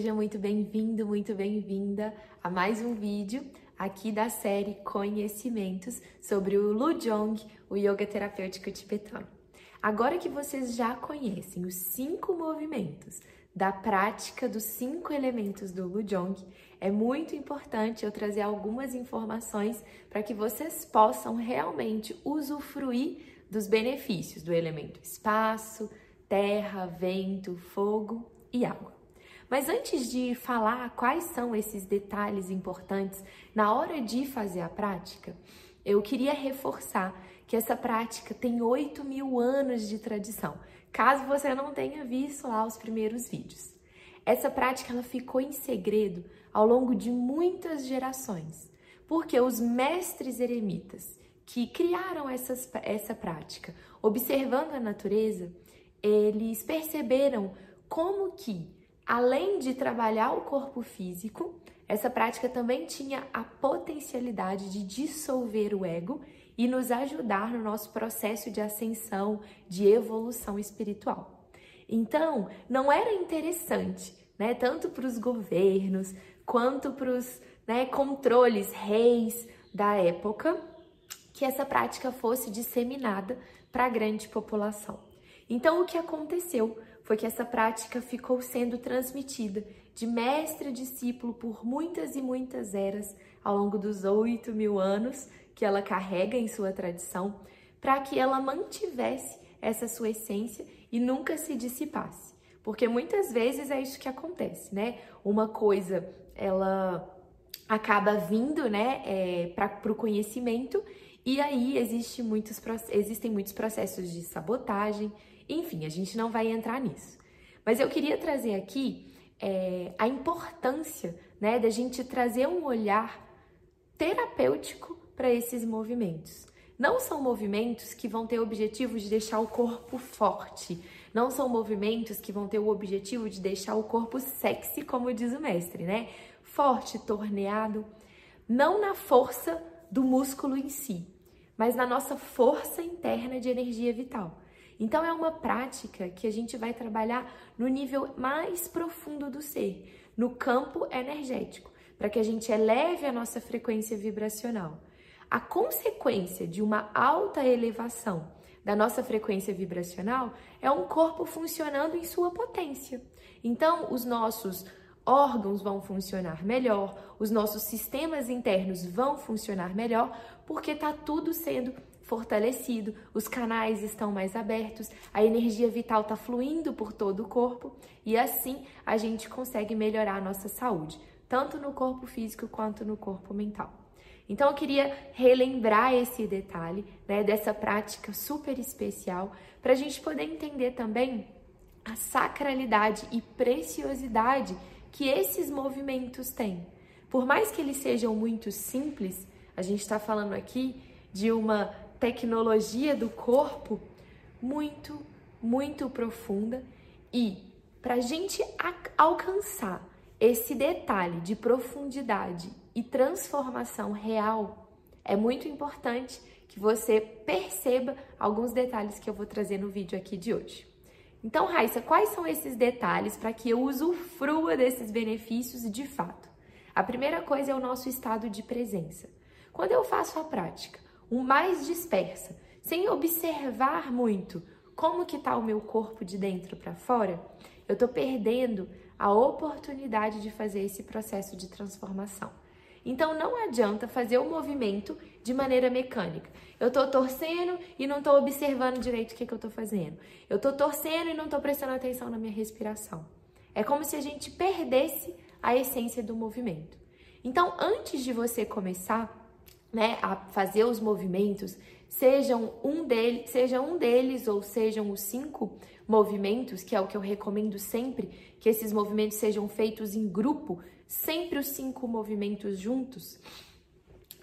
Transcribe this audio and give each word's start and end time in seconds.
seja 0.00 0.14
muito 0.14 0.38
bem-vindo, 0.38 1.04
muito 1.04 1.34
bem-vinda 1.34 2.14
a 2.42 2.48
mais 2.48 2.80
um 2.80 2.94
vídeo 2.94 3.44
aqui 3.78 4.10
da 4.10 4.30
série 4.30 4.76
Conhecimentos 4.76 6.00
sobre 6.22 6.56
o 6.56 6.72
Lujong, 6.72 7.38
o 7.68 7.76
yoga 7.76 8.06
terapêutico 8.06 8.70
tibetano. 8.70 9.26
Agora 9.82 10.16
que 10.16 10.26
vocês 10.26 10.74
já 10.74 10.94
conhecem 10.94 11.66
os 11.66 11.74
cinco 11.74 12.32
movimentos 12.32 13.20
da 13.54 13.70
prática 13.70 14.48
dos 14.48 14.62
cinco 14.62 15.12
elementos 15.12 15.70
do 15.70 15.86
Lujong, 15.86 16.34
é 16.80 16.90
muito 16.90 17.36
importante 17.36 18.02
eu 18.02 18.10
trazer 18.10 18.40
algumas 18.40 18.94
informações 18.94 19.84
para 20.08 20.22
que 20.22 20.32
vocês 20.32 20.82
possam 20.82 21.34
realmente 21.34 22.18
usufruir 22.24 23.18
dos 23.50 23.66
benefícios 23.66 24.42
do 24.42 24.54
elemento 24.54 24.98
espaço, 25.02 25.90
terra, 26.26 26.86
vento, 26.86 27.54
fogo 27.58 28.24
e 28.50 28.64
água. 28.64 28.99
Mas 29.50 29.68
antes 29.68 30.08
de 30.08 30.32
falar 30.36 30.90
quais 30.90 31.24
são 31.24 31.56
esses 31.56 31.84
detalhes 31.84 32.50
importantes 32.50 33.22
na 33.52 33.74
hora 33.74 34.00
de 34.00 34.24
fazer 34.24 34.60
a 34.60 34.68
prática, 34.68 35.36
eu 35.84 36.00
queria 36.00 36.32
reforçar 36.32 37.20
que 37.48 37.56
essa 37.56 37.74
prática 37.74 38.32
tem 38.32 38.62
8 38.62 39.04
mil 39.04 39.40
anos 39.40 39.88
de 39.88 39.98
tradição, 39.98 40.56
caso 40.92 41.26
você 41.26 41.52
não 41.52 41.74
tenha 41.74 42.04
visto 42.04 42.46
lá 42.46 42.64
os 42.64 42.76
primeiros 42.76 43.28
vídeos. 43.28 43.74
Essa 44.24 44.48
prática 44.48 44.92
ela 44.92 45.02
ficou 45.02 45.40
em 45.40 45.50
segredo 45.50 46.24
ao 46.52 46.64
longo 46.64 46.94
de 46.94 47.10
muitas 47.10 47.86
gerações, 47.86 48.70
porque 49.08 49.40
os 49.40 49.58
mestres 49.58 50.38
eremitas 50.38 51.18
que 51.44 51.66
criaram 51.66 52.30
essas, 52.30 52.70
essa 52.84 53.16
prática, 53.16 53.74
observando 54.00 54.74
a 54.74 54.78
natureza, 54.78 55.50
eles 56.00 56.62
perceberam 56.62 57.52
como 57.88 58.30
que, 58.30 58.70
além 59.10 59.58
de 59.58 59.74
trabalhar 59.74 60.30
o 60.34 60.42
corpo 60.42 60.82
físico, 60.82 61.52
essa 61.88 62.08
prática 62.08 62.48
também 62.48 62.86
tinha 62.86 63.26
a 63.32 63.42
potencialidade 63.42 64.70
de 64.70 64.84
dissolver 64.84 65.74
o 65.74 65.84
ego 65.84 66.20
e 66.56 66.68
nos 66.68 66.92
ajudar 66.92 67.50
no 67.50 67.60
nosso 67.60 67.90
processo 67.90 68.52
de 68.52 68.60
ascensão, 68.60 69.40
de 69.68 69.84
evolução 69.88 70.60
espiritual. 70.60 71.44
Então, 71.88 72.48
não 72.68 72.92
era 72.92 73.12
interessante, 73.12 74.14
né, 74.38 74.54
tanto 74.54 74.88
para 74.90 75.08
os 75.08 75.18
governos 75.18 76.14
quanto 76.46 76.92
para 76.92 77.10
os 77.10 77.42
né, 77.66 77.86
controles, 77.86 78.70
reis 78.70 79.48
da 79.74 79.96
época, 79.96 80.56
que 81.32 81.44
essa 81.44 81.66
prática 81.66 82.12
fosse 82.12 82.48
disseminada 82.48 83.36
para 83.72 83.86
a 83.86 83.88
grande 83.88 84.28
população. 84.28 85.00
Então, 85.48 85.82
o 85.82 85.84
que 85.84 85.98
aconteceu 85.98 86.78
foi 87.10 87.16
que 87.16 87.26
essa 87.26 87.44
prática 87.44 88.00
ficou 88.00 88.40
sendo 88.40 88.78
transmitida 88.78 89.64
de 89.96 90.06
mestre 90.06 90.68
a 90.68 90.70
discípulo 90.70 91.34
por 91.34 91.66
muitas 91.66 92.14
e 92.14 92.22
muitas 92.22 92.72
eras 92.72 93.16
ao 93.42 93.56
longo 93.56 93.76
dos 93.76 94.04
oito 94.04 94.52
mil 94.52 94.78
anos 94.78 95.28
que 95.52 95.64
ela 95.64 95.82
carrega 95.82 96.38
em 96.38 96.46
sua 96.46 96.70
tradição, 96.70 97.40
para 97.80 98.00
que 98.00 98.16
ela 98.16 98.40
mantivesse 98.40 99.40
essa 99.60 99.88
sua 99.88 100.10
essência 100.10 100.64
e 100.92 101.00
nunca 101.00 101.36
se 101.36 101.56
dissipasse. 101.56 102.32
Porque 102.62 102.86
muitas 102.86 103.32
vezes 103.32 103.72
é 103.72 103.80
isso 103.80 103.98
que 103.98 104.08
acontece, 104.08 104.72
né? 104.72 105.00
Uma 105.24 105.48
coisa, 105.48 106.08
ela 106.36 107.12
acaba 107.68 108.18
vindo, 108.18 108.70
né, 108.70 109.02
é, 109.04 109.46
para 109.56 109.90
o 109.90 109.96
conhecimento 109.96 110.80
e 111.26 111.40
aí 111.40 111.76
existe 111.76 112.22
muitos, 112.22 112.62
existem 112.88 113.30
muitos 113.32 113.52
processos 113.52 114.12
de 114.12 114.22
sabotagem, 114.22 115.12
enfim, 115.52 115.84
a 115.84 115.88
gente 115.88 116.16
não 116.16 116.30
vai 116.30 116.48
entrar 116.48 116.80
nisso. 116.80 117.18
Mas 117.64 117.80
eu 117.80 117.88
queria 117.88 118.16
trazer 118.16 118.54
aqui 118.54 119.12
é, 119.40 119.92
a 119.98 120.06
importância 120.06 121.14
né, 121.40 121.58
da 121.58 121.70
gente 121.70 122.04
trazer 122.04 122.46
um 122.46 122.64
olhar 122.64 123.26
terapêutico 123.96 124.96
para 125.16 125.30
esses 125.30 125.64
movimentos. 125.64 126.46
Não 126.78 126.98
são 126.98 127.20
movimentos 127.20 127.92
que 127.92 128.08
vão 128.08 128.26
ter 128.26 128.38
o 128.38 128.42
objetivo 128.42 128.98
de 128.98 129.10
deixar 129.10 129.38
o 129.38 129.46
corpo 129.46 129.98
forte. 129.98 130.82
Não 131.12 131.30
são 131.30 131.46
movimentos 131.46 132.18
que 132.18 132.32
vão 132.32 132.48
ter 132.48 132.58
o 132.58 132.68
objetivo 132.68 133.28
de 133.28 133.38
deixar 133.38 133.74
o 133.74 133.82
corpo 133.82 134.18
sexy, 134.18 134.82
como 134.82 135.12
diz 135.12 135.34
o 135.34 135.40
mestre, 135.40 135.84
né? 135.84 136.08
Forte, 136.42 136.98
torneado. 136.98 137.84
Não 138.48 138.80
na 138.80 138.94
força 138.94 139.62
do 139.90 140.02
músculo 140.02 140.56
em 140.56 140.70
si, 140.70 141.06
mas 141.54 141.76
na 141.76 141.86
nossa 141.86 142.16
força 142.16 142.80
interna 142.80 143.38
de 143.38 143.50
energia 143.50 143.92
vital. 143.92 144.39
Então 144.80 145.04
é 145.04 145.12
uma 145.12 145.30
prática 145.30 146.08
que 146.08 146.26
a 146.26 146.32
gente 146.32 146.56
vai 146.56 146.72
trabalhar 146.72 147.30
no 147.58 147.68
nível 147.68 148.14
mais 148.16 148.66
profundo 148.66 149.30
do 149.30 149.42
ser, 149.42 150.10
no 150.16 150.34
campo 150.34 150.86
energético, 150.90 151.70
para 151.98 152.08
que 152.08 152.18
a 152.18 152.22
gente 152.22 152.50
eleve 152.50 153.04
a 153.04 153.12
nossa 153.12 153.42
frequência 153.42 153.94
vibracional. 153.98 154.80
A 155.30 155.38
consequência 155.38 156.46
de 156.46 156.62
uma 156.62 156.90
alta 156.94 157.46
elevação 157.46 158.32
da 158.64 158.74
nossa 158.74 159.04
frequência 159.04 159.52
vibracional 159.52 160.32
é 160.62 160.70
um 160.70 160.86
corpo 160.88 161.26
funcionando 161.26 161.94
em 161.94 162.04
sua 162.04 162.30
potência. 162.30 163.02
Então, 163.44 163.92
os 163.92 164.06
nossos 164.06 164.64
órgãos 165.04 165.62
vão 165.62 165.82
funcionar 165.82 166.42
melhor, 166.42 167.14
os 167.18 167.30
nossos 167.30 167.64
sistemas 167.64 168.30
internos 168.30 168.84
vão 168.86 169.18
funcionar 169.18 169.74
melhor, 169.74 170.16
porque 170.46 170.72
está 170.72 170.92
tudo 170.92 171.34
sendo 171.34 171.72
fortalecido, 172.10 172.92
os 173.14 173.28
canais 173.28 173.84
estão 173.84 174.10
mais 174.10 174.34
abertos, 174.34 174.90
a 175.14 175.24
energia 175.24 175.68
vital 175.68 176.00
está 176.00 176.16
fluindo 176.16 176.72
por 176.72 176.92
todo 176.92 177.22
o 177.22 177.28
corpo 177.28 177.76
e 178.04 178.18
assim 178.18 178.66
a 178.84 178.96
gente 178.96 179.28
consegue 179.28 179.76
melhorar 179.76 180.16
a 180.16 180.20
nossa 180.20 180.48
saúde, 180.48 181.00
tanto 181.28 181.56
no 181.56 181.72
corpo 181.72 182.08
físico 182.08 182.48
quanto 182.48 182.84
no 182.84 182.96
corpo 182.96 183.32
mental. 183.32 183.72
Então 184.28 184.48
eu 184.48 184.54
queria 184.54 184.92
relembrar 185.12 185.94
esse 185.94 186.26
detalhe, 186.26 186.84
né, 187.06 187.22
dessa 187.22 187.54
prática 187.54 188.12
super 188.12 188.58
especial, 188.58 189.30
para 189.62 189.70
a 189.70 189.76
gente 189.76 190.00
poder 190.00 190.24
entender 190.24 190.72
também 190.72 191.28
a 191.84 191.94
sacralidade 191.94 193.06
e 193.12 193.22
preciosidade 193.22 194.56
que 194.90 195.08
esses 195.08 195.48
movimentos 195.48 196.30
têm. 196.30 196.66
Por 197.08 197.24
mais 197.24 197.52
que 197.52 197.60
eles 197.60 197.76
sejam 197.76 198.16
muito 198.16 198.50
simples, 198.50 199.28
a 199.56 199.62
gente 199.62 199.80
está 199.80 200.00
falando 200.00 200.32
aqui 200.32 200.82
de 201.12 201.30
uma 201.32 201.72
tecnologia 202.00 202.96
do 202.96 203.10
corpo 203.10 203.78
muito, 204.40 204.98
muito 205.40 205.88
profunda 205.90 206.64
e 207.12 207.54
para 207.82 207.94
a 207.94 208.00
gente 208.00 208.42
alcançar 208.96 209.86
esse 210.18 210.54
detalhe 210.54 211.20
de 211.20 211.36
profundidade 211.36 212.50
e 212.74 212.82
transformação 212.82 213.92
real, 213.92 214.70
é 215.04 215.16
muito 215.16 215.46
importante 215.46 216.20
que 216.48 216.58
você 216.58 217.00
perceba 217.00 217.96
alguns 218.18 218.52
detalhes 218.52 218.98
que 218.98 219.08
eu 219.08 219.14
vou 219.14 219.24
trazer 219.24 219.58
no 219.58 219.70
vídeo 219.70 219.98
aqui 219.98 220.16
de 220.16 220.34
hoje. 220.34 220.66
Então, 221.22 221.46
Raíssa, 221.46 221.80
quais 221.80 222.10
são 222.10 222.26
esses 222.26 222.56
detalhes 222.56 223.16
para 223.16 223.32
que 223.32 223.50
eu 223.50 223.60
usufrua 223.60 224.56
desses 224.56 224.90
benefícios 224.90 225.70
de 225.70 225.86
fato? 225.86 226.28
A 226.74 226.82
primeira 226.82 227.20
coisa 227.22 227.52
é 227.52 227.54
o 227.54 227.60
nosso 227.60 227.88
estado 227.88 228.28
de 228.28 228.42
presença. 228.42 229.08
Quando 229.52 229.72
eu 229.72 229.84
faço 229.84 230.18
a 230.18 230.24
prática, 230.24 230.80
o 231.10 231.22
mais 231.22 231.66
dispersa, 231.66 232.36
sem 232.62 232.88
observar 232.88 233.92
muito 233.92 234.42
como 234.76 235.04
que 235.04 235.16
está 235.16 235.36
o 235.36 235.42
meu 235.42 235.60
corpo 235.60 236.04
de 236.04 236.16
dentro 236.16 236.56
para 236.56 236.74
fora, 236.74 237.20
eu 237.68 237.74
estou 237.74 237.88
perdendo 237.88 238.68
a 238.98 239.12
oportunidade 239.12 240.22
de 240.22 240.30
fazer 240.30 240.60
esse 240.60 240.82
processo 240.82 241.36
de 241.36 241.48
transformação. 241.48 242.30
Então 242.84 243.18
não 243.18 243.36
adianta 243.44 243.86
fazer 243.86 244.18
o 244.18 244.28
movimento 244.28 244.96
de 245.22 245.34
maneira 245.34 245.68
mecânica. 245.68 246.30
Eu 246.58 246.68
estou 246.68 246.86
torcendo 246.88 247.58
e 247.78 247.86
não 247.86 247.98
estou 247.98 248.16
observando 248.16 248.78
direito 248.78 249.12
o 249.12 249.14
que, 249.14 249.26
que 249.26 249.32
eu 249.32 249.36
estou 249.36 249.50
fazendo. 249.50 249.98
Eu 250.28 250.36
estou 250.36 250.52
torcendo 250.52 251.10
e 251.10 251.14
não 251.14 251.24
estou 251.24 251.40
prestando 251.40 251.74
atenção 251.74 252.08
na 252.08 252.18
minha 252.18 252.32
respiração. 252.32 253.04
É 253.54 253.62
como 253.62 253.84
se 253.84 253.96
a 253.96 254.00
gente 254.00 254.30
perdesse 254.30 255.14
a 255.42 255.54
essência 255.54 256.02
do 256.02 256.16
movimento. 256.16 256.78
Então, 257.22 257.54
antes 257.58 258.02
de 258.02 258.12
você 258.12 258.46
começar, 258.46 259.19
né, 259.72 259.98
a 260.02 260.16
fazer 260.16 260.64
os 260.64 260.80
movimentos, 260.80 261.56
sejam 261.88 262.52
um 262.62 262.84
deles, 262.84 263.30
seja 263.30 263.60
um 263.60 263.78
deles 263.78 264.28
ou 264.28 264.42
sejam 264.42 264.90
os 264.90 265.00
cinco 265.00 265.58
movimentos, 265.86 266.62
que 266.62 266.74
é 266.74 266.80
o 266.80 266.86
que 266.86 266.96
eu 266.96 267.00
recomendo 267.00 267.58
sempre, 267.58 268.08
que 268.38 268.48
esses 268.48 268.72
movimentos 268.72 269.18
sejam 269.18 269.48
feitos 269.48 269.94
em 269.94 270.08
grupo, 270.08 270.60
sempre 270.86 271.38
os 271.38 271.48
cinco 271.48 271.86
movimentos 271.88 272.58
juntos. 272.58 273.18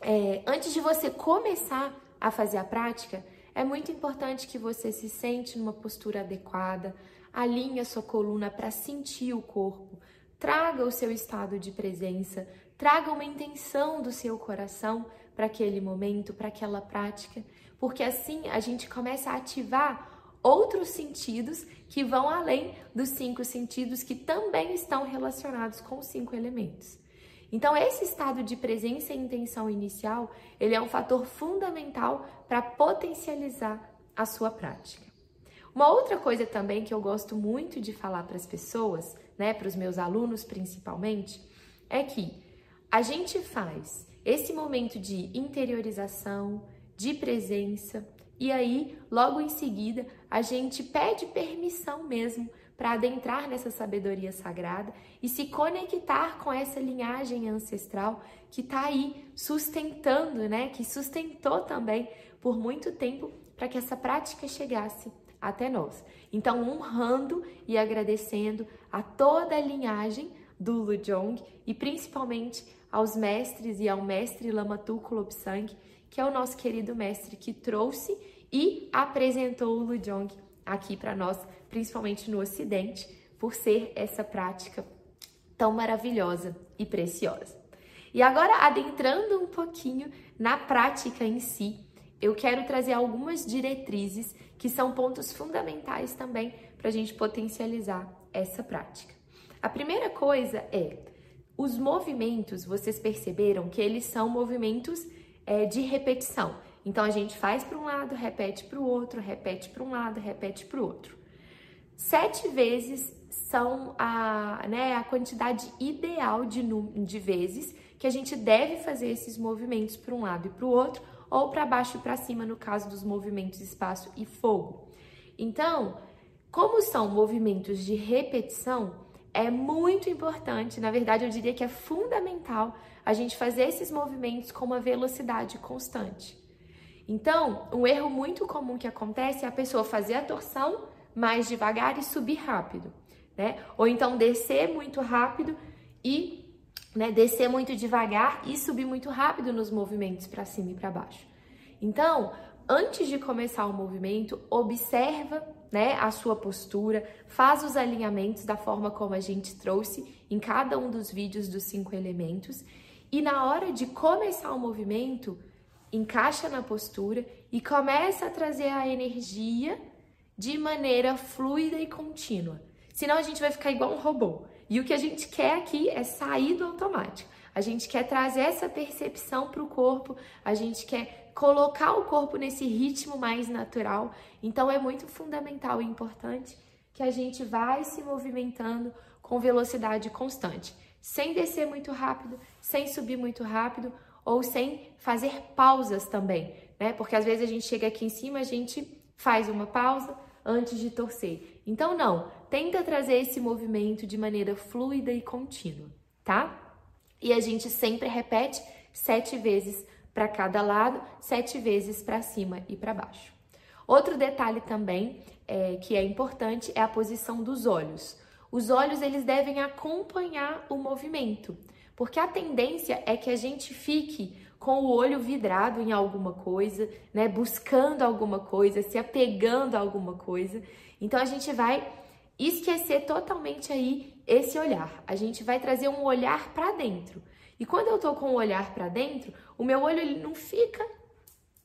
É, 0.01 0.43
antes 0.45 0.73
de 0.73 0.79
você 0.79 1.09
começar 1.09 1.93
a 2.19 2.31
fazer 2.31 2.57
a 2.57 2.63
prática, 2.63 3.23
é 3.53 3.63
muito 3.63 3.91
importante 3.91 4.47
que 4.47 4.57
você 4.57 4.91
se 4.91 5.09
sente 5.09 5.57
numa 5.57 5.73
postura 5.73 6.21
adequada, 6.21 6.95
alinhe 7.33 7.79
a 7.79 7.85
sua 7.85 8.03
coluna 8.03 8.49
para 8.49 8.71
sentir 8.71 9.33
o 9.33 9.41
corpo, 9.41 9.99
traga 10.39 10.83
o 10.83 10.91
seu 10.91 11.11
estado 11.11 11.59
de 11.59 11.71
presença, 11.71 12.47
traga 12.77 13.11
uma 13.11 13.23
intenção 13.23 14.01
do 14.01 14.11
seu 14.11 14.37
coração 14.37 15.05
para 15.35 15.45
aquele 15.45 15.81
momento, 15.81 16.33
para 16.33 16.47
aquela 16.47 16.81
prática, 16.81 17.43
porque 17.79 18.03
assim 18.03 18.47
a 18.49 18.59
gente 18.59 18.89
começa 18.89 19.31
a 19.31 19.35
ativar 19.35 20.31
outros 20.43 20.89
sentidos 20.89 21.65
que 21.89 22.03
vão 22.03 22.29
além 22.29 22.75
dos 22.93 23.09
cinco 23.09 23.43
sentidos 23.43 24.03
que 24.03 24.15
também 24.15 24.73
estão 24.73 25.03
relacionados 25.03 25.81
com 25.81 25.99
os 25.99 26.05
cinco 26.05 26.35
elementos. 26.35 26.97
Então, 27.51 27.77
esse 27.77 28.03
estado 28.03 28.43
de 28.43 28.57
presença 28.57 29.13
e 29.13 29.17
intenção 29.17 29.69
inicial, 29.69 30.29
ele 30.59 30.75
é 30.75 30.81
um 30.81 30.89
fator 30.89 31.25
fundamental 31.25 32.25
para 32.47 32.61
potencializar 32.61 33.81
a 34.15 34.25
sua 34.25 34.51
prática. 34.51 35.05
Uma 35.73 35.89
outra 35.89 36.17
coisa 36.17 36.45
também 36.45 36.83
que 36.83 36.93
eu 36.93 36.99
gosto 36.99 37.35
muito 37.35 37.79
de 37.79 37.93
falar 37.93 38.23
para 38.23 38.35
as 38.35 38.45
pessoas, 38.45 39.15
né, 39.37 39.53
para 39.53 39.67
os 39.67 39.75
meus 39.75 39.97
alunos 39.97 40.43
principalmente, 40.43 41.39
é 41.89 42.03
que 42.03 42.46
a 42.91 43.01
gente 43.01 43.39
faz 43.39 44.07
esse 44.23 44.53
momento 44.53 44.99
de 44.99 45.29
interiorização, 45.37 46.63
de 46.95 47.13
presença, 47.13 48.07
e 48.39 48.51
aí, 48.51 48.97
logo 49.09 49.41
em 49.41 49.49
seguida, 49.49 50.05
a 50.29 50.41
gente 50.41 50.83
pede 50.83 51.25
permissão 51.27 52.03
mesmo 52.03 52.49
para 52.77 52.91
adentrar 52.91 53.49
nessa 53.49 53.71
sabedoria 53.71 54.31
sagrada 54.31 54.93
e 55.21 55.27
se 55.27 55.47
conectar 55.47 56.37
com 56.37 56.53
essa 56.53 56.79
linhagem 56.79 57.49
ancestral 57.49 58.21
que 58.51 58.61
está 58.61 58.85
aí 58.85 59.25
sustentando, 59.35 60.47
né? 60.47 60.69
Que 60.69 60.85
sustentou 60.85 61.61
também 61.61 62.07
por 62.39 62.57
muito 62.57 62.91
tempo 62.91 63.31
para 63.55 63.67
que 63.67 63.77
essa 63.77 63.97
prática 63.97 64.47
chegasse 64.47 65.11
até 65.41 65.67
nós. 65.67 66.03
Então, 66.31 66.69
honrando 66.69 67.43
e 67.67 67.75
agradecendo 67.75 68.67
a 68.91 69.01
toda 69.01 69.55
a 69.55 69.61
linhagem 69.61 70.31
do 70.59 70.83
Lujong 70.83 71.41
e 71.65 71.73
principalmente 71.73 72.63
aos 72.91 73.15
mestres 73.15 73.79
e 73.79 73.89
ao 73.89 74.01
mestre 74.01 74.51
Lama 74.51 74.77
Tuku 74.77 75.15
Lobsang, 75.15 75.75
que 76.09 76.21
é 76.21 76.25
o 76.25 76.31
nosso 76.31 76.55
querido 76.57 76.95
mestre 76.95 77.35
que 77.35 77.53
trouxe 77.53 78.17
e 78.51 78.89
apresentou 78.93 79.77
o 79.77 79.83
Lujong 79.83 80.27
aqui 80.65 80.95
para 80.95 81.15
nós 81.15 81.37
principalmente 81.69 82.29
no 82.31 82.39
Ocidente, 82.39 83.07
por 83.37 83.53
ser 83.53 83.91
essa 83.95 84.23
prática 84.23 84.85
tão 85.57 85.71
maravilhosa 85.71 86.55
e 86.77 86.85
preciosa. 86.85 87.57
E 88.13 88.21
agora, 88.21 88.65
adentrando 88.65 89.39
um 89.39 89.47
pouquinho 89.47 90.11
na 90.39 90.57
prática 90.57 91.23
em 91.23 91.39
si, 91.39 91.79
eu 92.21 92.33
quero 92.33 92.65
trazer 92.65 92.93
algumas 92.93 93.45
diretrizes 93.45 94.35
que 94.57 94.69
são 94.69 94.93
pontos 94.93 95.31
fundamentais 95.31 96.15
também 96.15 96.53
para 96.77 96.87
a 96.87 96.91
gente 96.91 97.13
potencializar 97.13 98.11
essa 98.33 98.63
prática. 98.63 99.13
A 99.61 99.69
primeira 99.69 100.09
coisa 100.09 100.57
é 100.71 100.97
os 101.57 101.77
movimentos, 101.77 102.63
vocês 102.63 102.99
perceberam 102.99 103.67
que 103.67 103.81
eles 103.81 104.05
são 104.05 104.29
movimentos 104.29 105.05
é, 105.45 105.65
de 105.65 105.81
repetição. 105.81 106.55
Então 106.85 107.03
a 107.03 107.09
gente 107.09 107.35
faz 107.35 107.63
para 107.63 107.77
um 107.77 107.85
lado, 107.85 108.13
repete 108.15 108.63
para 108.65 108.79
o 108.79 108.85
outro, 108.85 109.19
repete 109.19 109.69
para 109.69 109.83
um 109.83 109.91
lado, 109.91 110.19
repete 110.19 110.65
para 110.65 110.79
o 110.79 110.85
outro. 110.85 111.17
Sete 111.95 112.47
vezes 112.49 113.11
são 113.29 113.95
a, 113.97 114.65
né, 114.69 114.95
a 114.95 115.03
quantidade 115.03 115.67
ideal 115.79 116.45
de, 116.45 116.61
de 116.61 117.19
vezes 117.19 117.75
que 117.97 118.05
a 118.05 118.09
gente 118.09 118.35
deve 118.35 118.77
fazer 118.77 119.07
esses 119.07 119.37
movimentos 119.37 119.97
para 119.97 120.13
um 120.13 120.21
lado 120.21 120.47
e 120.47 120.51
para 120.51 120.65
o 120.65 120.69
outro, 120.69 121.01
ou 121.29 121.49
para 121.49 121.65
baixo 121.65 121.97
e 121.97 121.99
para 121.99 122.15
cima, 122.15 122.45
no 122.45 122.55
caso 122.55 122.89
dos 122.89 123.03
movimentos 123.03 123.59
espaço 123.59 124.11
e 124.15 124.25
fogo. 124.25 124.87
Então, 125.37 125.97
como 126.51 126.81
são 126.81 127.09
movimentos 127.09 127.83
de 127.83 127.95
repetição, 127.95 129.06
é 129.37 129.51
muito 129.51 130.09
importante, 130.09 130.81
na 130.81 130.89
verdade, 130.89 131.23
eu 131.23 131.29
diria 131.29 131.53
que 131.53 131.63
é 131.63 131.67
fundamental 131.67 132.75
a 133.05 133.13
gente 133.13 133.37
fazer 133.37 133.67
esses 133.67 133.91
movimentos 133.91 134.51
com 134.51 134.65
uma 134.65 134.79
velocidade 134.79 135.59
constante. 135.59 136.35
Então, 137.07 137.67
um 137.71 137.85
erro 137.85 138.09
muito 138.09 138.47
comum 138.47 138.79
que 138.79 138.87
acontece 138.87 139.45
é 139.45 139.47
a 139.47 139.51
pessoa 139.51 139.83
fazer 139.83 140.15
a 140.15 140.23
torção 140.23 140.85
mais 141.15 141.47
devagar 141.47 141.99
e 141.99 142.03
subir 142.03 142.37
rápido, 142.37 142.91
né? 143.37 143.59
Ou 143.77 143.87
então 143.87 144.17
descer 144.17 144.73
muito 144.73 145.01
rápido 145.01 145.55
e 146.03 146.43
né, 146.95 147.11
descer 147.11 147.47
muito 147.47 147.75
devagar 147.75 148.41
e 148.43 148.57
subir 148.57 148.85
muito 148.85 149.07
rápido 149.11 149.53
nos 149.53 149.69
movimentos 149.69 150.25
para 150.25 150.45
cima 150.45 150.71
e 150.71 150.73
para 150.73 150.89
baixo. 150.89 151.27
Então, 151.79 152.33
antes 152.67 153.07
de 153.07 153.19
começar 153.19 153.67
o 153.67 153.73
movimento, 153.73 154.41
observa 154.49 155.47
né, 155.71 155.93
a 155.93 156.11
sua 156.11 156.35
postura, 156.35 157.07
faz 157.27 157.63
os 157.63 157.75
alinhamentos 157.75 158.45
da 158.45 158.55
forma 158.55 158.91
como 158.91 159.13
a 159.13 159.19
gente 159.19 159.55
trouxe 159.55 160.05
em 160.29 160.39
cada 160.39 160.77
um 160.77 160.89
dos 160.89 161.11
vídeos 161.11 161.47
dos 161.47 161.63
cinco 161.63 161.95
elementos 161.95 162.63
e 163.11 163.21
na 163.21 163.45
hora 163.45 163.71
de 163.71 163.85
começar 163.85 164.51
o 164.51 164.59
movimento, 164.59 165.37
encaixa 165.91 166.49
na 166.49 166.61
postura 166.61 167.25
e 167.51 167.61
começa 167.61 168.25
a 168.25 168.29
trazer 168.29 168.69
a 168.69 168.87
energia 168.87 169.79
de 170.37 170.57
maneira 170.57 171.15
fluida 171.15 171.79
e 171.79 171.87
contínua. 171.87 172.61
Senão 172.93 173.15
a 173.15 173.21
gente 173.21 173.39
vai 173.39 173.51
ficar 173.51 173.71
igual 173.71 173.93
um 173.93 173.99
robô. 173.99 174.43
E 174.69 174.79
o 174.79 174.83
que 174.83 174.93
a 174.93 174.97
gente 174.97 175.29
quer 175.29 175.57
aqui 175.57 175.89
é 175.89 176.03
sair 176.03 176.55
do 176.55 176.65
automático. 176.65 177.29
A 177.55 177.61
gente 177.61 177.87
quer 177.87 178.03
trazer 178.03 178.41
essa 178.41 178.67
percepção 178.67 179.47
para 179.47 179.63
o 179.63 179.67
corpo, 179.67 180.15
a 180.43 180.53
gente 180.53 180.85
quer 180.85 181.26
colocar 181.37 181.93
o 181.93 182.05
corpo 182.05 182.35
nesse 182.35 182.65
ritmo 182.65 183.15
mais 183.15 183.47
natural. 183.47 184.11
Então 184.41 184.71
é 184.71 184.79
muito 184.79 185.05
fundamental 185.05 185.79
e 185.79 185.85
importante 185.85 186.57
que 186.95 187.03
a 187.03 187.11
gente 187.11 187.45
vai 187.45 187.83
se 187.83 188.01
movimentando 188.01 188.91
com 189.21 189.39
velocidade 189.39 190.09
constante, 190.09 190.73
sem 190.99 191.35
descer 191.35 191.67
muito 191.67 191.91
rápido, 191.91 192.39
sem 192.59 192.87
subir 192.87 193.17
muito 193.17 193.43
rápido 193.43 193.93
ou 194.25 194.41
sem 194.41 194.89
fazer 194.97 195.31
pausas 195.55 196.07
também, 196.07 196.55
né? 196.79 196.91
Porque 196.91 197.15
às 197.15 197.23
vezes 197.23 197.43
a 197.43 197.51
gente 197.53 197.67
chega 197.67 197.85
aqui 197.85 198.03
em 198.03 198.09
cima, 198.09 198.39
a 198.39 198.43
gente 198.43 198.99
faz 199.15 199.47
uma 199.47 199.67
pausa, 199.67 200.17
antes 200.43 200.79
de 200.79 200.89
torcer. 200.89 201.61
Então, 201.67 201.95
não, 201.95 202.31
tenta 202.49 202.81
trazer 202.81 203.15
esse 203.15 203.39
movimento 203.39 204.07
de 204.07 204.17
maneira 204.17 204.55
fluida 204.55 205.11
e 205.11 205.21
contínua, 205.21 205.89
tá? 206.23 206.57
E 207.21 207.33
a 207.33 207.39
gente 207.41 207.69
sempre 207.69 208.07
repete 208.07 208.63
sete 208.93 209.37
vezes 209.37 209.85
para 210.17 210.27
cada 210.27 210.63
lado, 210.63 210.99
sete 211.21 211.59
vezes 211.59 212.01
para 212.01 212.23
cima 212.23 212.63
e 212.67 212.75
para 212.75 212.91
baixo. 212.91 213.31
Outro 213.85 214.17
detalhe 214.17 214.61
também 214.61 215.21
é, 215.47 215.75
que 215.75 215.95
é 215.95 216.03
importante 216.03 216.71
é 216.73 216.81
a 216.81 216.87
posição 216.87 217.43
dos 217.43 217.67
olhos. 217.67 218.17
Os 218.51 218.71
olhos 218.71 219.03
eles 219.03 219.23
devem 219.23 219.61
acompanhar 219.61 220.65
o 220.71 220.75
movimento, 220.75 221.55
porque 221.95 222.19
a 222.19 222.27
tendência 222.27 223.03
é 223.05 223.15
que 223.15 223.29
a 223.29 223.35
gente 223.35 223.75
fique 223.75 224.35
com 224.57 224.85
o 224.85 224.89
olho 224.89 225.19
vidrado 225.19 225.79
em 225.81 225.91
alguma 225.91 226.33
coisa, 226.33 226.89
né, 227.13 227.27
buscando 227.27 228.01
alguma 228.01 228.39
coisa, 228.39 228.81
se 228.81 228.97
apegando 228.97 229.75
a 229.75 229.79
alguma 229.79 230.13
coisa. 230.13 230.63
Então 230.99 231.19
a 231.19 231.25
gente 231.25 231.53
vai 231.53 231.87
esquecer 232.39 233.01
totalmente 233.01 233.71
aí 233.71 234.19
esse 234.25 234.57
olhar. 234.57 235.03
A 235.05 235.15
gente 235.15 235.43
vai 235.43 235.59
trazer 235.59 235.89
um 235.89 236.03
olhar 236.03 236.55
para 236.55 236.71
dentro. 236.71 237.21
E 237.59 237.65
quando 237.65 237.87
eu 237.87 237.97
tô 237.97 238.13
com 238.13 238.29
o 238.29 238.35
olhar 238.35 238.73
para 238.73 238.87
dentro, 238.87 239.33
o 239.57 239.63
meu 239.63 239.81
olho 239.81 239.99
ele 239.99 240.19
não 240.19 240.35
fica 240.35 240.85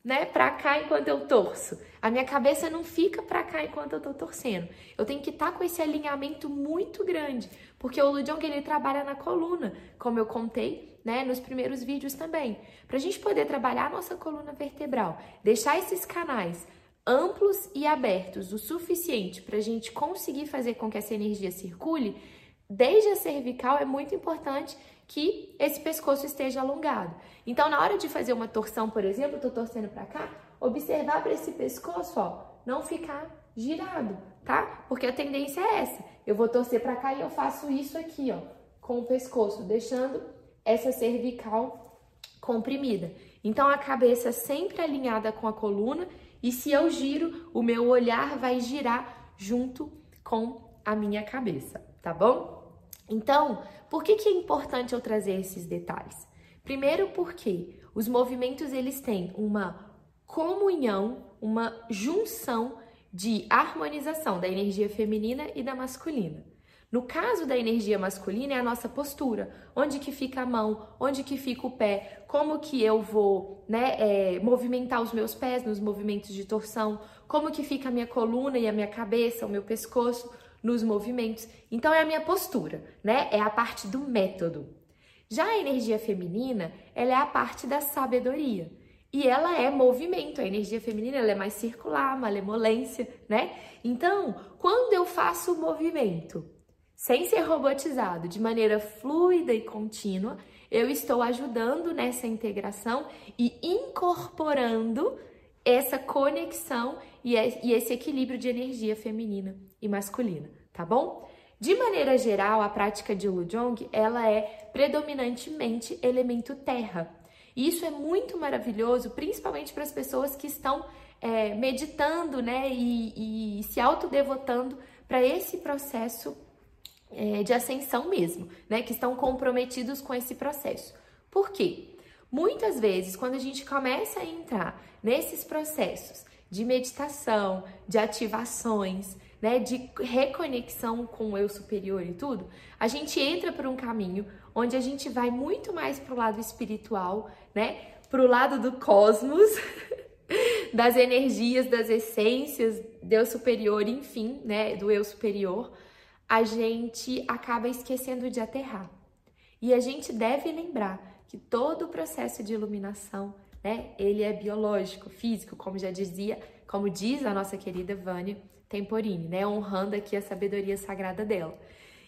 né, 0.04 0.24
para 0.24 0.50
cá 0.50 0.80
enquanto 0.80 1.08
eu 1.08 1.26
torço. 1.26 1.78
A 2.00 2.10
minha 2.10 2.24
cabeça 2.24 2.68
não 2.68 2.82
fica 2.82 3.22
para 3.22 3.42
cá 3.42 3.64
enquanto 3.64 3.92
eu 3.92 4.00
tô 4.00 4.12
torcendo. 4.12 4.68
Eu 4.98 5.04
tenho 5.04 5.20
que 5.20 5.30
estar 5.30 5.52
tá 5.52 5.58
com 5.58 5.62
esse 5.62 5.80
alinhamento 5.80 6.48
muito 6.48 7.04
grande, 7.04 7.48
porque 7.78 8.02
o 8.02 8.10
Ludong 8.10 8.44
ele 8.44 8.62
trabalha 8.62 9.04
na 9.04 9.14
coluna, 9.14 9.72
como 9.98 10.18
eu 10.18 10.26
contei, 10.26 10.98
né, 11.04 11.24
nos 11.24 11.38
primeiros 11.38 11.82
vídeos 11.84 12.14
também. 12.14 12.58
Para 12.88 12.96
a 12.96 13.00
gente 13.00 13.18
poder 13.20 13.46
trabalhar 13.46 13.86
a 13.86 13.90
nossa 13.90 14.16
coluna 14.16 14.52
vertebral, 14.52 15.20
deixar 15.44 15.78
esses 15.78 16.04
canais 16.04 16.66
amplos 17.06 17.68
e 17.74 17.86
abertos 17.86 18.52
o 18.52 18.58
suficiente 18.58 19.42
para 19.42 19.56
a 19.56 19.60
gente 19.60 19.90
conseguir 19.90 20.46
fazer 20.46 20.74
com 20.74 20.88
que 20.88 20.98
essa 20.98 21.14
energia 21.14 21.50
circule, 21.50 22.16
desde 22.70 23.10
a 23.10 23.16
cervical 23.16 23.78
é 23.78 23.84
muito 23.84 24.14
importante 24.14 24.76
que 25.12 25.54
esse 25.58 25.78
pescoço 25.78 26.24
esteja 26.24 26.62
alongado. 26.62 27.14
Então, 27.46 27.68
na 27.68 27.78
hora 27.78 27.98
de 27.98 28.08
fazer 28.08 28.32
uma 28.32 28.48
torção, 28.48 28.88
por 28.88 29.04
exemplo, 29.04 29.38
tô 29.38 29.50
torcendo 29.50 29.90
para 29.90 30.06
cá, 30.06 30.30
observar 30.58 31.22
para 31.22 31.32
esse 31.32 31.52
pescoço, 31.52 32.18
ó, 32.18 32.44
não 32.64 32.82
ficar 32.82 33.28
girado, 33.54 34.16
tá? 34.42 34.86
Porque 34.88 35.06
a 35.06 35.12
tendência 35.12 35.60
é 35.60 35.80
essa. 35.80 36.02
Eu 36.26 36.34
vou 36.34 36.48
torcer 36.48 36.80
para 36.80 36.96
cá 36.96 37.12
e 37.12 37.20
eu 37.20 37.28
faço 37.28 37.70
isso 37.70 37.98
aqui, 37.98 38.32
ó, 38.32 38.38
com 38.80 39.00
o 39.00 39.04
pescoço, 39.04 39.64
deixando 39.64 40.22
essa 40.64 40.90
cervical 40.92 42.00
comprimida. 42.40 43.12
Então, 43.44 43.68
a 43.68 43.76
cabeça 43.76 44.32
sempre 44.32 44.80
alinhada 44.80 45.30
com 45.30 45.46
a 45.46 45.52
coluna 45.52 46.08
e 46.42 46.50
se 46.50 46.72
eu 46.72 46.88
giro, 46.88 47.50
o 47.52 47.62
meu 47.62 47.86
olhar 47.86 48.38
vai 48.38 48.60
girar 48.60 49.34
junto 49.36 49.92
com 50.24 50.72
a 50.82 50.96
minha 50.96 51.22
cabeça, 51.22 51.84
tá 52.00 52.14
bom? 52.14 52.61
Então, 53.12 53.62
por 53.90 54.02
que, 54.02 54.16
que 54.16 54.28
é 54.28 54.32
importante 54.32 54.94
eu 54.94 55.00
trazer 55.00 55.38
esses 55.38 55.66
detalhes? 55.66 56.26
Primeiro 56.64 57.10
porque 57.10 57.78
os 57.94 58.08
movimentos 58.08 58.72
eles 58.72 59.00
têm 59.00 59.32
uma 59.36 59.92
comunhão, 60.26 61.34
uma 61.40 61.74
junção 61.90 62.78
de 63.12 63.44
harmonização 63.50 64.40
da 64.40 64.48
energia 64.48 64.88
feminina 64.88 65.48
e 65.54 65.62
da 65.62 65.74
masculina. 65.74 66.42
No 66.90 67.02
caso 67.02 67.46
da 67.46 67.56
energia 67.56 67.98
masculina 67.98 68.54
é 68.54 68.58
a 68.58 68.62
nossa 68.62 68.88
postura, 68.88 69.50
onde 69.76 69.98
que 69.98 70.12
fica 70.12 70.42
a 70.42 70.46
mão, 70.46 70.88
onde 71.00 71.22
que 71.22 71.36
fica 71.36 71.66
o 71.66 71.70
pé, 71.70 72.24
como 72.26 72.58
que 72.60 72.82
eu 72.82 73.02
vou, 73.02 73.64
né, 73.68 73.96
é, 73.98 74.40
movimentar 74.40 75.02
os 75.02 75.12
meus 75.12 75.34
pés 75.34 75.64
nos 75.64 75.80
movimentos 75.80 76.32
de 76.32 76.44
torção, 76.44 77.00
como 77.28 77.50
que 77.50 77.62
fica 77.62 77.88
a 77.88 77.92
minha 77.92 78.06
coluna 78.06 78.58
e 78.58 78.68
a 78.68 78.72
minha 78.72 78.86
cabeça, 78.86 79.46
o 79.46 79.48
meu 79.48 79.62
pescoço 79.62 80.30
nos 80.62 80.82
movimentos. 80.82 81.48
Então 81.70 81.92
é 81.92 82.02
a 82.02 82.06
minha 82.06 82.20
postura, 82.20 82.84
né? 83.02 83.28
É 83.32 83.40
a 83.40 83.50
parte 83.50 83.86
do 83.86 83.98
método. 83.98 84.68
Já 85.28 85.46
a 85.46 85.58
energia 85.58 85.98
feminina, 85.98 86.72
ela 86.94 87.12
é 87.12 87.14
a 87.14 87.26
parte 87.26 87.66
da 87.66 87.80
sabedoria. 87.80 88.70
E 89.12 89.26
ela 89.28 89.58
é 89.58 89.70
movimento. 89.70 90.40
A 90.40 90.46
energia 90.46 90.80
feminina 90.80 91.18
ela 91.18 91.32
é 91.32 91.34
mais 91.34 91.54
circular, 91.54 92.18
malemolência, 92.18 93.08
né? 93.28 93.56
Então, 93.82 94.34
quando 94.58 94.92
eu 94.92 95.04
faço 95.04 95.52
o 95.52 95.60
movimento 95.60 96.44
sem 96.94 97.24
ser 97.24 97.40
robotizado, 97.40 98.28
de 98.28 98.40
maneira 98.40 98.78
fluida 98.78 99.52
e 99.52 99.62
contínua, 99.62 100.38
eu 100.70 100.88
estou 100.88 101.20
ajudando 101.20 101.92
nessa 101.92 102.26
integração 102.26 103.06
e 103.38 103.58
incorporando 103.60 105.18
essa 105.64 105.98
conexão 105.98 106.98
e 107.24 107.36
esse 107.36 107.92
equilíbrio 107.92 108.38
de 108.38 108.48
energia 108.48 108.96
feminina 108.96 109.56
e 109.80 109.88
masculina, 109.88 110.50
tá 110.72 110.84
bom? 110.84 111.28
De 111.60 111.76
maneira 111.76 112.18
geral, 112.18 112.60
a 112.60 112.68
prática 112.68 113.14
de 113.14 113.28
Lujong, 113.28 113.88
ela 113.92 114.28
é 114.28 114.40
predominantemente 114.72 115.96
elemento 116.02 116.56
terra. 116.56 117.08
E 117.54 117.68
isso 117.68 117.84
é 117.84 117.90
muito 117.90 118.36
maravilhoso, 118.36 119.10
principalmente 119.10 119.72
para 119.72 119.84
as 119.84 119.92
pessoas 119.92 120.34
que 120.34 120.48
estão 120.48 120.84
é, 121.20 121.54
meditando, 121.54 122.42
né, 122.42 122.68
e, 122.68 123.60
e 123.60 123.62
se 123.62 123.78
autodevotando 123.78 124.76
para 125.06 125.22
esse 125.22 125.58
processo 125.58 126.36
é, 127.12 127.44
de 127.44 127.52
ascensão 127.52 128.08
mesmo, 128.08 128.48
né, 128.68 128.82
que 128.82 128.92
estão 128.92 129.14
comprometidos 129.14 130.00
com 130.00 130.12
esse 130.12 130.34
processo. 130.34 130.92
Por 131.30 131.50
quê? 131.50 131.91
Muitas 132.32 132.80
vezes, 132.80 133.14
quando 133.14 133.34
a 133.34 133.38
gente 133.38 133.62
começa 133.62 134.20
a 134.20 134.24
entrar 134.24 134.82
nesses 135.02 135.44
processos 135.44 136.24
de 136.50 136.64
meditação, 136.64 137.62
de 137.86 137.98
ativações, 137.98 139.18
né, 139.40 139.58
de 139.58 139.90
reconexão 140.00 141.06
com 141.06 141.32
o 141.32 141.36
eu 141.36 141.46
superior 141.46 142.02
e 142.02 142.14
tudo, 142.14 142.48
a 142.80 142.88
gente 142.88 143.20
entra 143.20 143.52
por 143.52 143.66
um 143.66 143.76
caminho 143.76 144.26
onde 144.54 144.74
a 144.74 144.80
gente 144.80 145.10
vai 145.10 145.30
muito 145.30 145.74
mais 145.74 146.00
pro 146.00 146.16
lado 146.16 146.40
espiritual, 146.40 147.30
né, 147.54 147.96
pro 148.08 148.26
lado 148.26 148.58
do 148.58 148.78
cosmos, 148.78 149.50
das 150.72 150.96
energias, 150.96 151.66
das 151.66 151.90
essências, 151.90 152.80
Deus 153.02 153.28
superior, 153.28 153.86
enfim, 153.86 154.40
né, 154.42 154.74
do 154.76 154.90
eu 154.90 155.04
superior, 155.04 155.70
a 156.26 156.44
gente 156.44 157.22
acaba 157.28 157.68
esquecendo 157.68 158.30
de 158.30 158.40
aterrar. 158.40 158.90
E 159.60 159.74
a 159.74 159.80
gente 159.80 160.14
deve 160.14 160.50
lembrar 160.50 161.11
que 161.32 161.38
todo 161.38 161.86
o 161.86 161.88
processo 161.88 162.42
de 162.42 162.52
iluminação, 162.52 163.34
né, 163.64 163.94
ele 163.98 164.22
é 164.22 164.34
biológico, 164.34 165.08
físico, 165.08 165.56
como 165.56 165.78
já 165.78 165.90
dizia, 165.90 166.38
como 166.66 166.90
diz 166.90 167.24
a 167.24 167.32
nossa 167.32 167.56
querida 167.56 167.96
Vânia, 167.96 168.36
Temporini, 168.68 169.28
né? 169.28 169.46
Honrando 169.46 169.96
aqui 169.96 170.14
a 170.14 170.20
sabedoria 170.20 170.76
sagrada 170.76 171.24
dela. 171.24 171.58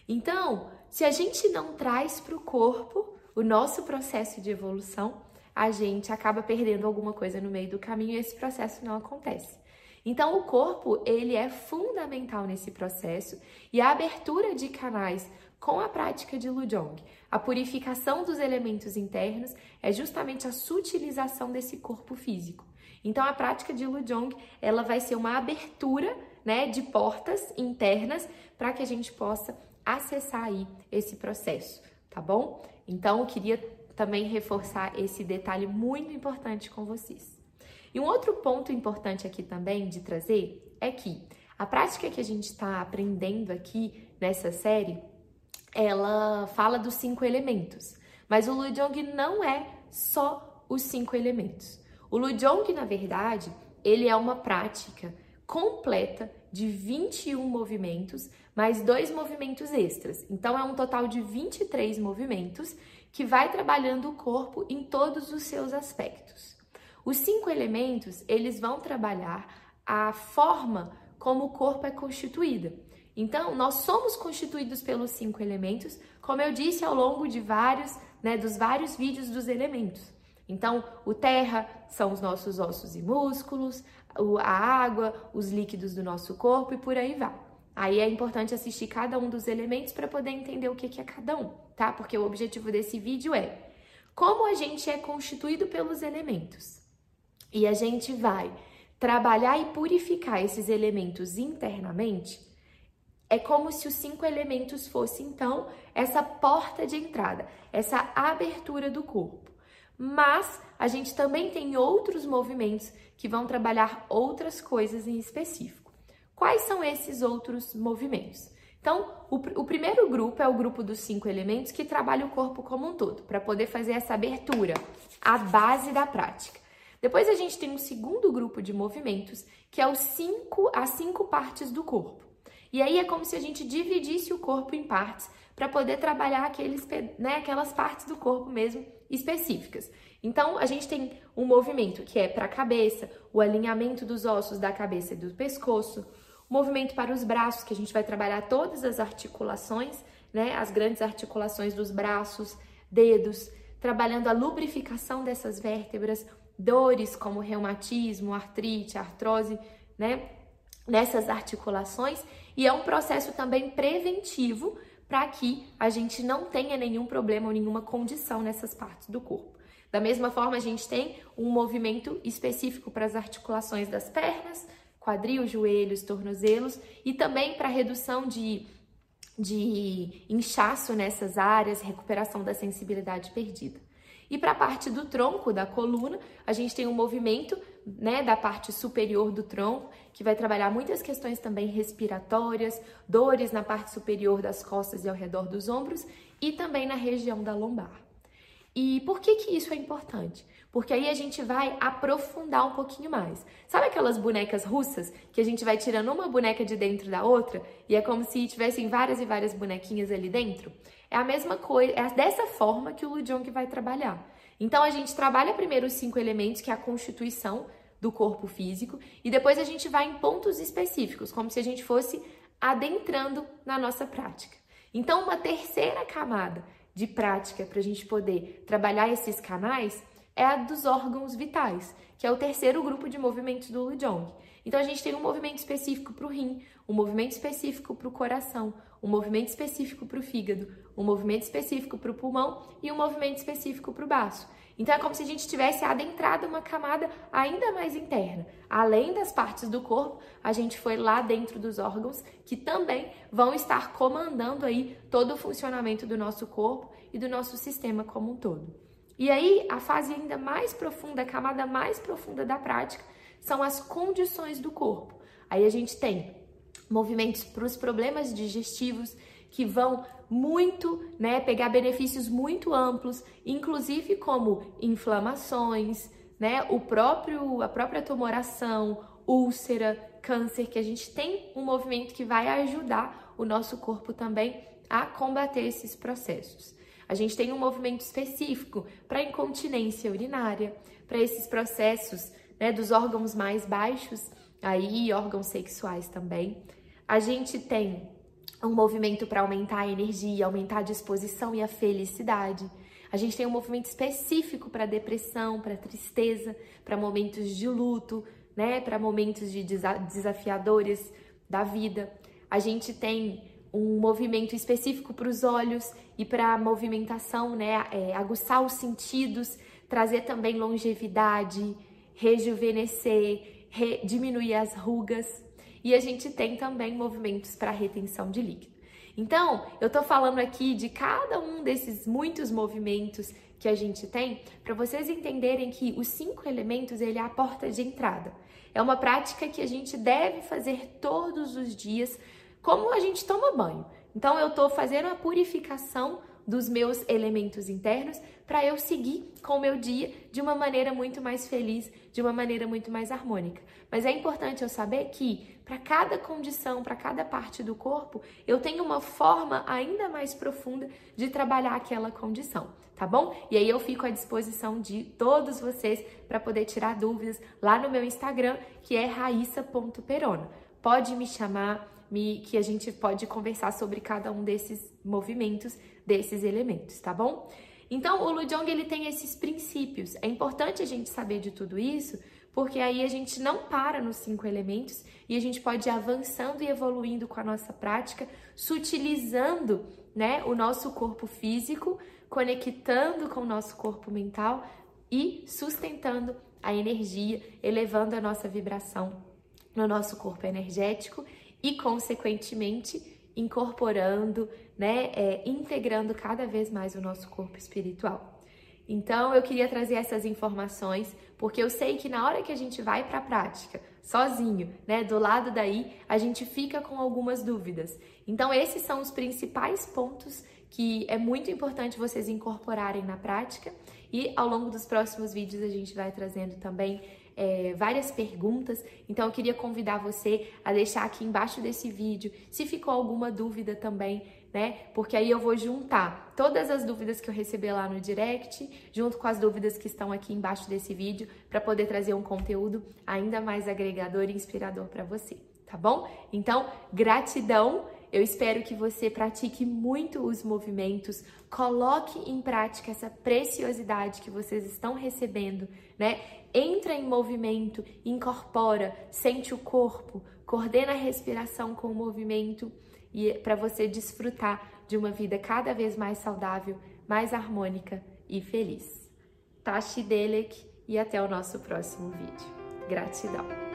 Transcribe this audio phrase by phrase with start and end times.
[0.07, 5.23] Então, se a gente não traz para o corpo o nosso processo de evolução,
[5.55, 9.57] a gente acaba perdendo alguma coisa no meio do caminho e esse processo não acontece.
[10.05, 13.41] Então, o corpo, ele é fundamental nesse processo
[13.73, 15.27] e a abertura de canais
[15.65, 16.95] com a prática de Lujong,
[17.31, 22.63] a purificação dos elementos internos é justamente a sutilização desse corpo físico.
[23.03, 24.29] Então, a prática de Lujong,
[24.61, 28.29] ela vai ser uma abertura né, de portas internas
[28.59, 31.81] para que a gente possa acessar aí esse processo,
[32.11, 32.61] tá bom?
[32.87, 33.57] Então, eu queria
[33.95, 37.41] também reforçar esse detalhe muito importante com vocês.
[37.91, 41.23] E um outro ponto importante aqui também de trazer é que
[41.57, 45.01] a prática que a gente está aprendendo aqui nessa série,
[45.75, 47.97] ela fala dos cinco elementos,
[48.29, 51.79] mas o Lujong não é só os cinco elementos.
[52.09, 53.51] O Lujong, na verdade,
[53.83, 55.13] ele é uma prática
[55.45, 60.25] completa de 21 movimentos, mais dois movimentos extras.
[60.29, 62.75] Então é um total de 23 movimentos
[63.11, 66.55] que vai trabalhando o corpo em todos os seus aspectos.
[67.03, 69.47] Os cinco elementos, eles vão trabalhar
[69.85, 72.73] a forma como o corpo é constituído.
[73.15, 78.37] Então, nós somos constituídos pelos cinco elementos, como eu disse ao longo de vários, né,
[78.37, 80.01] dos vários vídeos dos elementos.
[80.47, 83.83] Então, o terra são os nossos ossos e músculos,
[84.41, 87.33] a água, os líquidos do nosso corpo e por aí vai.
[87.75, 91.35] Aí é importante assistir cada um dos elementos para poder entender o que é cada
[91.35, 91.91] um, tá?
[91.91, 93.65] Porque o objetivo desse vídeo é
[94.15, 96.79] como a gente é constituído pelos elementos.
[97.51, 98.49] E a gente vai
[98.97, 102.39] trabalhar e purificar esses elementos internamente.
[103.29, 109.03] É como se os cinco elementos fossem, então, essa porta de entrada, essa abertura do
[109.03, 109.51] corpo.
[109.97, 115.91] Mas a gente também tem outros movimentos que vão trabalhar outras coisas em específico.
[116.35, 118.49] Quais são esses outros movimentos?
[118.79, 122.61] Então, o, o, primeiro grupo é o grupo dos cinco elementos que trabalha o corpo
[122.61, 124.75] como um todo, para poder fazer essa abertura,
[125.19, 126.59] a base da prática.
[127.01, 131.25] Depois a gente tem um segundo grupo de movimentos, que é os cinco, as cinco
[131.25, 132.24] partes do corpo.
[132.75, 136.43] E aí é como se a gente dividisse o corpo em partes para poder trabalhar
[136.43, 136.85] aqueles,
[137.17, 139.89] né, aquelas partes do corpo mesmo específicas.
[140.21, 144.59] Então, a gente tem um movimento que é para a cabeça, o alinhamento dos ossos
[144.59, 146.05] da cabeça e do pescoço,
[146.49, 150.03] movimento para os braços, que a gente vai trabalhar todas as articulações,
[150.33, 152.57] né, as grandes articulações dos braços,
[152.91, 156.25] dedos, trabalhando a lubrificação dessas vértebras,
[156.59, 159.57] dores como reumatismo, artrite, artrose,
[159.97, 160.29] né,
[160.85, 162.23] nessas articulações,
[162.55, 167.53] e é um processo também preventivo para que a gente não tenha nenhum problema ou
[167.53, 169.55] nenhuma condição nessas partes do corpo.
[169.91, 174.67] Da mesma forma, a gente tem um movimento específico para as articulações das pernas,
[174.99, 178.65] quadril, joelhos, tornozelos e também para redução de,
[179.37, 183.79] de inchaço nessas áreas, recuperação da sensibilidade perdida.
[184.29, 187.55] E para a parte do tronco, da coluna, a gente tem um movimento
[187.85, 193.63] né, da parte superior do tronco, que vai trabalhar muitas questões também respiratórias, dores na
[193.63, 196.05] parte superior das costas e ao redor dos ombros
[196.41, 198.01] e também na região da lombar.
[198.75, 200.45] E por que que isso é importante?
[200.69, 203.45] Porque aí a gente vai aprofundar um pouquinho mais.
[203.67, 207.61] Sabe aquelas bonecas russas que a gente vai tirando uma boneca de dentro da outra
[207.87, 210.69] e é como se tivessem várias e várias bonequinhas ali dentro?
[211.09, 214.23] É a mesma coisa, é dessa forma que o Lujong vai trabalhar.
[214.59, 217.67] Então a gente trabalha primeiro os cinco elementos, que é a constituição
[218.01, 221.83] do corpo físico, e depois a gente vai em pontos específicos, como se a gente
[221.83, 222.21] fosse
[222.59, 224.55] adentrando na nossa prática.
[224.93, 230.01] Então, uma terceira camada de prática para a gente poder trabalhar esses canais
[230.35, 234.31] é a dos órgãos vitais, que é o terceiro grupo de movimentos do Lujong.
[234.65, 238.11] Então a gente tem um movimento específico para o rim, um movimento específico para o
[238.11, 242.95] coração, um movimento específico para o fígado, um movimento específico para o pulmão e um
[242.95, 244.47] movimento específico para o baço.
[244.77, 248.45] Então é como se a gente tivesse adentrado uma camada ainda mais interna.
[248.69, 253.53] Além das partes do corpo, a gente foi lá dentro dos órgãos que também vão
[253.53, 258.35] estar comandando aí todo o funcionamento do nosso corpo e do nosso sistema como um
[258.35, 258.75] todo.
[259.17, 263.03] E aí, a fase ainda mais profunda, a camada mais profunda da prática,
[263.39, 265.15] são as condições do corpo.
[265.49, 266.35] Aí a gente tem
[266.89, 269.15] movimentos para os problemas digestivos
[269.49, 277.69] que vão muito, né, pegar benefícios muito amplos, inclusive como inflamações, né, o próprio a
[277.69, 283.77] própria tumoração, úlcera, câncer, que a gente tem um movimento que vai ajudar o nosso
[283.77, 286.75] corpo também a combater esses processos.
[287.07, 290.75] A gente tem um movimento específico para incontinência urinária,
[291.07, 294.31] para esses processos né, dos órgãos mais baixos,
[294.65, 296.57] aí órgãos sexuais também.
[297.07, 298.09] A gente tem
[298.63, 302.69] um movimento para aumentar a energia, aumentar a disposição e a felicidade.
[303.11, 308.23] A gente tem um movimento específico para depressão, para tristeza, para momentos de luto,
[308.55, 311.13] né, para momentos de desafiadores
[311.47, 312.11] da vida.
[312.49, 318.15] A gente tem um movimento específico para os olhos e para a movimentação, né, é,
[318.15, 321.77] aguçar os sentidos, trazer também longevidade,
[322.15, 323.54] rejuvenescer, re,
[324.03, 325.43] diminuir as rugas.
[325.83, 328.73] E a gente tem também movimentos para retenção de líquido.
[329.17, 334.41] Então, eu tô falando aqui de cada um desses muitos movimentos que a gente tem
[334.63, 338.33] para vocês entenderem que os cinco elementos ele é a porta de entrada.
[338.73, 342.19] É uma prática que a gente deve fazer todos os dias,
[342.61, 343.85] como a gente toma banho.
[344.13, 349.59] Então, eu estou fazendo a purificação dos meus elementos internos para eu seguir com o
[349.59, 353.61] meu dia de uma maneira muito mais feliz, de uma maneira muito mais harmônica.
[353.89, 358.59] Mas é importante eu saber que para cada condição, para cada parte do corpo, eu
[358.59, 363.35] tenho uma forma ainda mais profunda de trabalhar aquela condição, tá bom?
[363.49, 367.89] E aí eu fico à disposição de todos vocês para poder tirar dúvidas lá no
[367.89, 370.47] meu Instagram, que é raissa.perona.
[370.83, 376.43] Pode me chamar, me, que a gente pode conversar sobre cada um desses movimentos, desses
[376.43, 377.49] elementos, tá bom?
[377.89, 380.15] Então, o Lujong ele tem esses princípios.
[380.21, 382.19] É importante a gente saber de tudo isso,
[382.53, 386.63] porque aí a gente não para nos cinco elementos e a gente pode ir avançando
[386.63, 393.45] e evoluindo com a nossa prática, sutilizando, né, o nosso corpo físico, conectando com o
[393.45, 394.65] nosso corpo mental
[395.11, 399.21] e sustentando a energia, elevando a nossa vibração
[399.75, 401.25] no nosso corpo energético
[401.65, 403.01] e, consequentemente,
[403.35, 404.47] incorporando,
[404.77, 408.43] né, é, integrando cada vez mais o nosso corpo espiritual.
[408.87, 412.83] Então, eu queria trazer essas informações, porque eu sei que na hora que a gente
[412.83, 417.99] vai para a prática, sozinho, né, do lado daí, a gente fica com algumas dúvidas.
[418.27, 423.73] Então, esses são os principais pontos que é muito importante vocês incorporarem na prática
[424.13, 427.01] e ao longo dos próximos vídeos a gente vai trazendo também
[427.35, 432.65] é, várias perguntas, então eu queria convidar você a deixar aqui embaixo desse vídeo se
[432.65, 434.77] ficou alguma dúvida também, né?
[434.93, 439.17] Porque aí eu vou juntar todas as dúvidas que eu receber lá no direct, junto
[439.17, 443.41] com as dúvidas que estão aqui embaixo desse vídeo, para poder trazer um conteúdo ainda
[443.41, 445.35] mais agregador e inspirador para você,
[445.67, 446.09] tá bom?
[446.31, 447.85] Então, gratidão.
[448.15, 454.65] Eu espero que você pratique muito os movimentos, coloque em prática essa preciosidade que vocês
[454.65, 455.67] estão recebendo,
[455.99, 456.21] né?
[456.53, 462.71] entra em movimento, incorpora, sente o corpo, coordena a respiração com o movimento
[463.13, 469.11] e para você desfrutar de uma vida cada vez mais saudável, mais harmônica e feliz.
[469.61, 472.47] Tashi Delek e até o nosso próximo vídeo.
[472.87, 473.74] Gratidão!